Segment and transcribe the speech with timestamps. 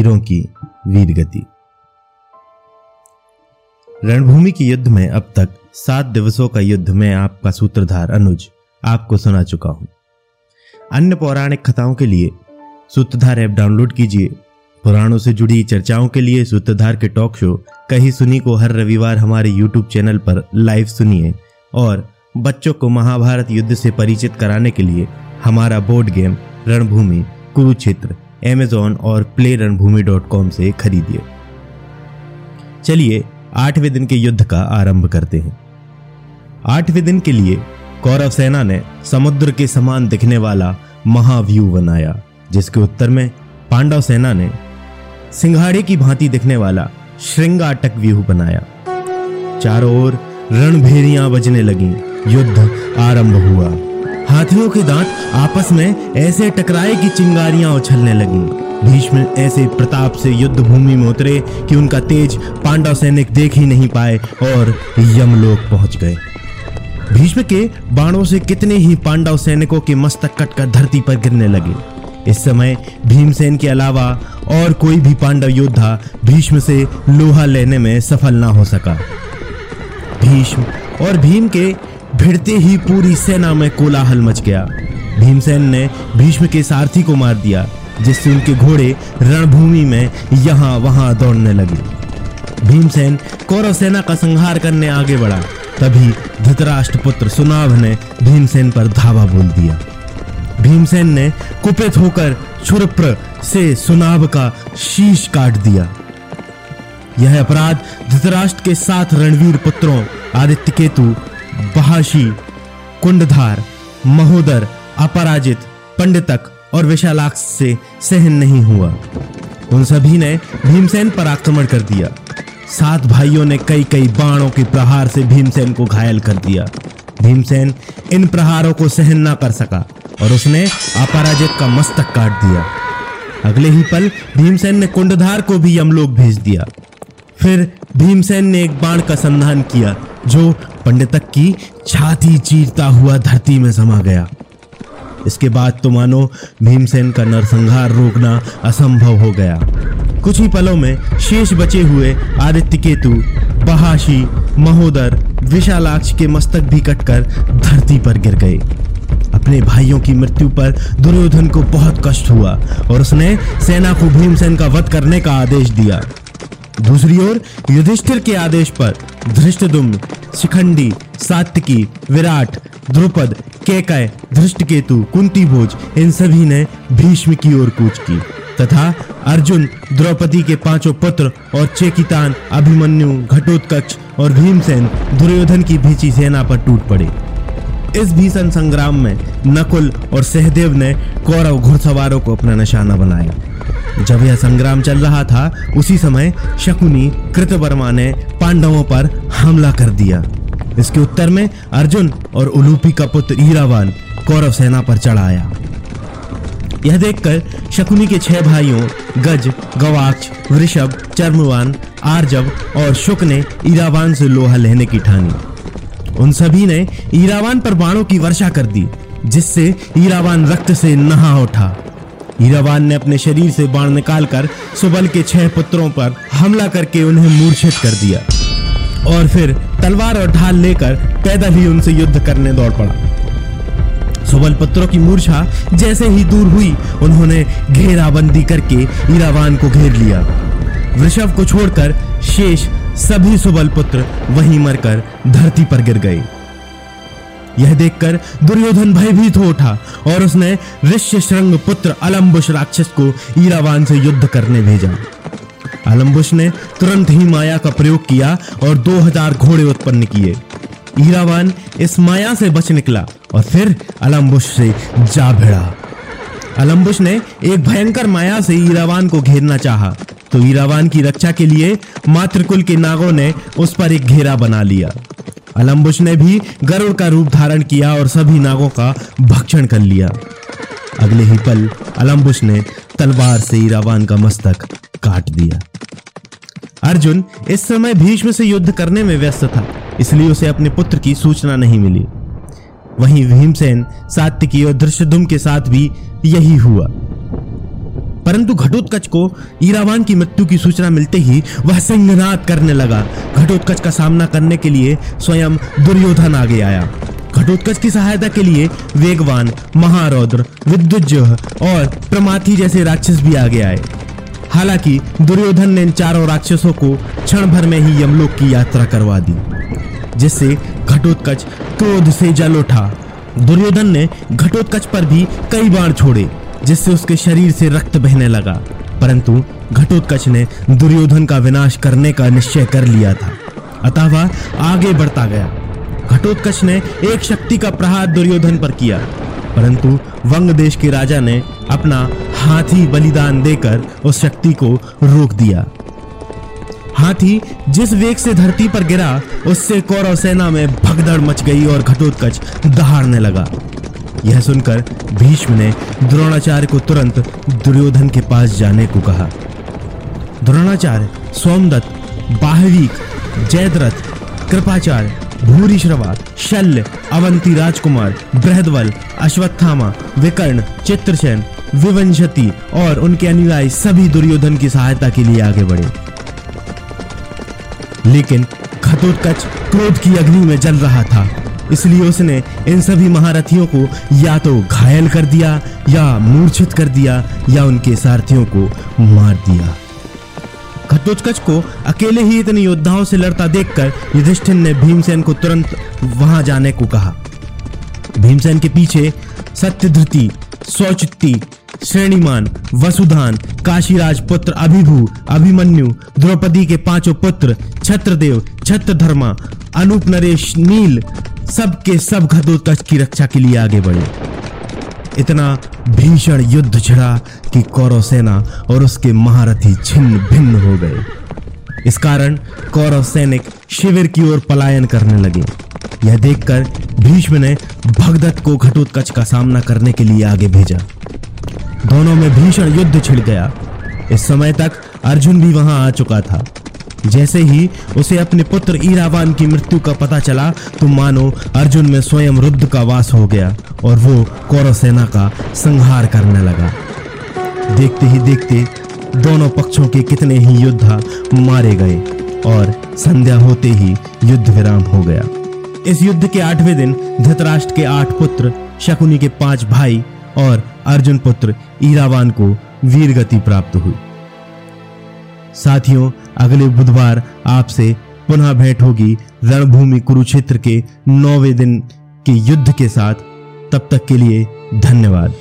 [0.00, 0.38] वीरों की
[0.88, 1.42] वीर गति।
[4.04, 8.48] रणभूमि के युद्ध में अब तक सात दिवसों का युद्ध में आपका सूत्रधार अनुज
[8.82, 9.86] आपको सुना चुका हूँ।
[10.92, 12.30] अन्य पौराणिक कथाओं के लिए
[12.94, 14.28] सूत्रधार ऐप डाउनलोड कीजिए।
[14.84, 17.54] पुराणों से जुड़ी चर्चाओं के लिए सूत्रधार के टॉक शो
[17.90, 21.34] कहीं सुनी को हर रविवार हमारे यूट्यूब चैनल पर लाइव सुनिए
[21.74, 22.08] और
[22.38, 25.06] बच्चों को महाभारत युद्ध से परिचित कराने के लिए
[25.44, 26.36] हमारा board game
[26.68, 31.20] Ranbhoomi Kurukshetra Amazon और प्ले रणभूमि डॉट कॉम से खरीदिए।
[32.84, 35.60] चलिए, आठवें दिन के युद्ध का आरंभ करते हैं।
[36.66, 37.56] आठवें दिन के लिए
[38.02, 40.76] कौरव सेना ने समुद्र के समान दिखने वाला
[41.06, 42.22] महाव्यू बनाया,
[42.52, 43.30] जिसके उत्तर में
[43.70, 44.50] पांडव सेना ने
[45.32, 48.62] सिंघाड़े की भांति दिखने वाला श्रृंगाटक व्यूह बनाया।
[49.58, 50.18] चारों ओर
[50.52, 51.94] रणभेरियाँ बजने लगी।
[52.28, 52.58] युद्ध
[52.98, 53.89] आरंभ हुआ।
[54.30, 58.38] हाथियों के दांत आपस में ऐसे टकराए कि चिंगारियाँ उछलने लगी।
[58.82, 63.64] भीष्म ऐसे प्रताप से युद्ध भूमि में उतरे कि उनका तेज पांडव सैनिक देख ही
[63.66, 66.16] नहीं पाए और यमलोक पहुँच गए।
[67.12, 71.74] भीष्म के बाणों से कितने ही पांडव सैनिकों के मस्तक कटकर धरती पर गिरने लगे।
[72.30, 74.08] इस समय भीमसेन के अलावा
[74.52, 78.98] और कोई भी पांडव योद्धा भीष्म से लोहा लेने में सफल ना हो सका।
[80.22, 80.64] भीष्म
[81.06, 81.72] और भीम के
[82.16, 84.64] भिड़ते ही पूरी सेना में कोलाहल मच गया।
[85.18, 87.66] भीमसेन ने भीष्म के सारथी को मार दिया,
[88.00, 91.82] जिससे उनके घोड़े रणभूमि में यहाँ वहाँ दौड़ने लगे।
[92.66, 95.40] भीमसेन कौरव सेना का संहार करने आगे बढ़ा।
[95.80, 96.10] तभी
[96.44, 99.78] धृतराष्ट्र पुत्र सुनाभ ने भीमसेन पर धावा बोल दिया।
[100.60, 101.30] भीमसेन ने
[101.62, 105.88] कुपित होकर छुरप्र से सुनाभ का शीश काट दिया।
[107.18, 107.78] यह अपराध
[108.10, 111.14] धृतराष्ट्र के साथ रणवीर पुत्रों आदित्य केतु
[111.60, 112.24] बहाशी
[113.02, 113.64] कुंडधार,
[114.06, 114.66] महोदर,
[114.98, 115.58] अपराजित,
[115.98, 116.40] पंडितक
[116.74, 118.94] और विशालाक्ष से सहन नहीं हुआ।
[119.72, 120.36] उन सभी ने
[120.66, 122.08] भीमसेन पर आक्रमण कर दिया।
[122.68, 126.64] सात भाइयों ने कई कई बाणों के प्रहार से भीमसेन को घायल कर दिया।
[127.22, 127.74] भीमसेन
[128.12, 129.88] इन प्रहारों को सहन ना कर सका
[130.22, 130.64] और उसने
[130.96, 132.64] अपराजित का मस्तक काट दिया।
[133.44, 136.64] अगले ही पल भीमसेन ने कुंडधार को भी यमलोक भेज दिया।
[137.36, 139.96] फिर भीमसेन ने एक बाण का संधान किया,
[140.28, 140.54] जो
[140.84, 141.54] पंडितक की
[141.86, 144.26] छाती चीरता हुआ धरती में समा गया।
[145.26, 146.24] इसके बाद तो मानो
[146.62, 149.58] भीमसेन का नरसंहार रोकना असंभव हो गया।
[150.24, 153.10] कुछ ही पलों में शेष बचे हुए आदित्य केतु
[153.66, 154.20] बहाशी,
[154.58, 158.56] महोदर, विशालाक्ष के मस्तक भी कटकर धरती पर गिर गए।
[159.34, 160.70] अपने भाइयों की मृत्यु पर
[161.00, 162.50] दुर्योधन को बहुत कष्ट हुआ
[162.90, 163.36] और उसने
[163.66, 166.00] सेना को भीमसेन का वध करने का आदेश दिया।
[166.80, 167.40] दूसरी ओर
[167.70, 168.94] युधिष्ठिर के आदेश पर
[169.28, 170.00] धृष्टदुम्न
[170.36, 170.92] शिखंडी
[171.22, 172.56] सात्यकी विराट,
[172.90, 173.34] द्रुपद,
[173.66, 178.18] केकय, धृष्टकेतु कुंती भोज इन सभी ने भीष्म की ओर कूच की।
[178.60, 178.94] तथा
[179.26, 184.86] अर्जुन, द्रौपदी के पाँचों पुत्र और चेकितान, अभिमन्यु, घटोत्कच और भीमसेन
[185.18, 187.08] दुर्योधन की भीची सेना पर टूट पड़े।
[188.00, 190.94] इस भीषण संग्राम में नकुल और सहदेव ने
[191.26, 193.34] कौरव घुड़सवारों को अपना निशाना बनाया।
[194.04, 199.90] जब यह संग्राम चल रहा था, उसी समय शकुनी कृतवर्मा ने पांडवों पर हमला कर
[199.90, 200.22] दिया।
[200.78, 203.90] इसके उत्तर में अर्जुन और उलूपी का पुत्र ईरावान
[204.26, 205.52] कौरव सेना पर चढ़ आया।
[206.86, 207.42] यह देखकर
[207.72, 208.88] शकुनी के छह भाइयों,
[209.18, 211.74] गज, गवाक्ष, वृषभ, चर्मवान,
[212.04, 215.34] आर्जव और शुक ने ईरावान से लोहा लेने की ठानी।
[216.18, 218.88] उन सभी ने ईरावान पर बाणों की वर्षा कर दी,
[219.26, 221.76] जिससे ईरावान रक्त से नहा उठा।
[222.42, 224.48] ईरावान ने अपने शरीर से बाण निकालकर
[224.80, 228.20] सुबल के छह पुत्रों पर हमला करके उन्हें मूर्छित कर दिया।
[229.10, 229.52] और फिर
[229.82, 232.94] तलवार और ढाल लेकर पैदल ही उनसे युद्ध करने दौड़ पड़ा।
[234.26, 238.82] सुबल पुत्रों की मूर्छा जैसे ही दूर हुई, उन्होंने घेराबंदी करके
[239.16, 240.20] ईरावान को घेर लिया।
[240.96, 242.60] वृषभ को छोड़कर शेष
[242.96, 246.22] सभी सुबल पुत्र वहीं मरकर धरती पर गिर गए।
[247.58, 253.84] यह देखकर दुर्योधन भयभीत हो उठा और उसने ऋष्य श्रृंग पुत्र अलम्बुश राक्षस को ईरावान
[253.84, 254.94] से युद्ध करने भेजा।
[255.86, 256.50] अलम्बुश ने
[256.80, 260.34] तुरंत ही माया का प्रयोग किया और 2000 घोड़े उत्पन्न किए।
[261.00, 265.74] ईरावान इस माया से बच निकला और फिर अलम्बुश से जा भिड़ा।
[266.58, 269.94] अलम्बुश ने एक भयंकर माया से ईरावान को घेरना चाहा
[270.32, 274.62] तो ईरावान की रक्षा के लिए मातृकुल के नागों ने उस पर एक घेरा बना
[274.62, 274.90] लिया।
[275.56, 280.08] अलम्बुश ने भी गरुड़ का रूप धारण किया और सभी नागों का भक्षण कर लिया।
[281.00, 281.68] अगले ही पल
[281.98, 282.60] अलम्बुश ने
[282.98, 284.66] तलवार से ईरावान का मस्तक
[285.02, 285.60] काट दिया।
[286.82, 289.66] अर्जुन इस समय भीष्म से युद्ध करने में व्यस्त था,
[290.00, 292.04] इसलिए उसे अपने पुत्र की सूचना नहीं मिली।
[293.00, 295.90] वहीं भीमसेन सात्यकी और धृष्टदुम के साथ भी
[296.24, 296.86] यही हुआ।
[298.30, 299.20] परंतु घटोत्कच को
[299.62, 303.00] ईरावान की मृत्यु की सूचना मिलते ही वह सिंहनाद करने लगा।
[303.36, 306.82] घटोत्कच का सामना करने के लिए स्वयं दुर्योधन आगे आया।
[307.36, 311.14] घटोत्कच की सहायता के लिए वेगवान, महारौद्र विद्युज
[311.62, 313.82] और प्रमाथी जैसे राक्षस भी आगे आए।
[314.50, 316.94] हालाँकि दुर्योधन ने इन चारों राक्षसों को
[317.24, 319.34] क्षण भर में ही यमलोक की यात्रा करवा दी,
[320.16, 320.56] जिससे
[320.88, 321.46] घटोत्कच
[321.78, 322.90] क्रोध से जल उठा।
[323.38, 326.30] दुर्योधन ने घटोत्कच पर भी कई बाण छोड़े।
[326.64, 328.60] जिससे उसके शरीर से रक्त बहने लगा।
[329.00, 333.32] परंतु घटोत्कच ने दुर्योधन का विनाश करने का निश्चय कर लिया था।
[333.84, 335.52] अतः वह आगे बढ़ता गया।
[336.10, 338.98] घटोत्कच ने एक शक्ति का प्रहार दुर्योधन पर किया।
[339.56, 339.88] परंतु
[340.26, 342.08] वंग देश के राजा ने अपना
[342.38, 345.66] हाथी बलिदान देकर उस शक्ति को रोक दिया।
[346.96, 351.82] हाथी जिस वेग से धरती पर गिरा, उससे कौरव सेना में भगदड़ मच गई और
[351.82, 353.48] घटोत्कच दहाड़ने लगा।
[354.24, 355.74] यह सुनकर भीष्म ने
[356.04, 357.18] द्रोणाचार्य को तुरंत
[357.50, 359.28] दुर्योधन के पास जाने को कहा।
[360.44, 361.88] द्रोणाचार्य, सोमदत्त,
[362.42, 362.90] बाहवीक,
[363.50, 363.90] जयद्रथ,
[364.50, 365.12] कृपाचार्य,
[365.44, 371.44] भूरिश्रवा, शल्य, अवंती राजकुमार, बृहदवल, अश्वत्थामा, विकर्ण, चित्रसेन,
[371.74, 375.88] विवंशति और उनके अनुयायी सभी दुर्योधन की सहायता के लिए आगे बढ़े।
[378.06, 378.46] लेकिन
[378.84, 379.36] घटोत्कच
[379.70, 381.28] क्रोध की अग्नि में जल रहा था।
[381.72, 383.86] इसलिए उसने इन सभी महारथियों को
[384.16, 388.68] या तो घायल कर दिया, या मूर्छित कर दिया, या उनके सारथियों को
[389.04, 389.74] मार दिया।
[390.92, 396.42] घटोत्कच को अकेले ही इतने योद्धाओं से लड़ता देखकर युधिष्ठिर ने भीमसेन को तुरंत वहाँ
[396.42, 397.14] जाने को कहा।
[398.18, 399.12] भीमसेन के पीछे
[399.54, 400.30] सत्यधृति
[400.68, 401.34] सौचित्ती
[401.84, 405.86] श्रेणीमान, वसुधान, काशीराज पुत्र अभिभू, अभिमन्यु,
[406.18, 409.34] द्रौपदी के पाँचों पुत्र, छत्रदेव, छत्रधर्मा,
[409.76, 411.00] अनूप नरेश, नील
[411.50, 414.02] सब के सब घटोत्कच की रक्षा के लिए आगे बढ़े।
[415.18, 415.58] इतना
[415.88, 417.20] भीषण युद्ध छिड़ा
[417.52, 421.04] कि कौरव सेना और उसके महारथी छिन्न भिन्न हो गए।
[421.86, 422.36] इस कारण
[422.72, 425.44] कौरव सैनिक शिविर की ओर पलायन करने लगे।
[426.04, 426.66] यह देखकर
[427.00, 427.56] भीष्म ने
[427.86, 430.78] भगदत्त को घटोत्कच का सामना करने के लिए आगे भेजा।
[431.86, 433.52] दोनों में भीषण युद्ध छिड़ गया।
[434.12, 434.72] इस समय तक
[435.04, 436.44] अर्जुन भी वहाँ आ चुका था।
[437.06, 440.50] जैसे ही उसे अपने पुत्र ईरावान की मृत्यु का पता चला
[440.80, 443.54] तो मानो अर्जुन में स्वयं रुद्ध का वास हो गया
[443.84, 446.72] और वो कौरव सेना का संहार करने लगा।
[447.76, 448.64] देखते ही देखते
[449.16, 451.00] दोनों पक्षों के कितने ही योद्धा
[451.34, 451.98] मारे गए
[452.46, 453.90] और संध्या होते ही
[454.24, 455.22] युद्ध विराम हो गया।
[455.86, 460.04] इस युद्ध के आठवें दिन धृतराष्ट्र के आठ पुत्र, शकुनी के पाँच भाई
[460.38, 462.48] और अर्जुन पुत्र ईरावान को
[462.84, 463.94] वीर गति प्राप्त हुई।
[465.54, 467.96] साथियों अगले बुधवार आपसे
[468.28, 471.80] पुनः भेंट होगी रणभूमि कुरुक्षेत्र के नौवे दिन
[472.26, 473.14] के युद्ध के साथ।
[473.72, 475.34] तब तक के लिए धन्यवाद।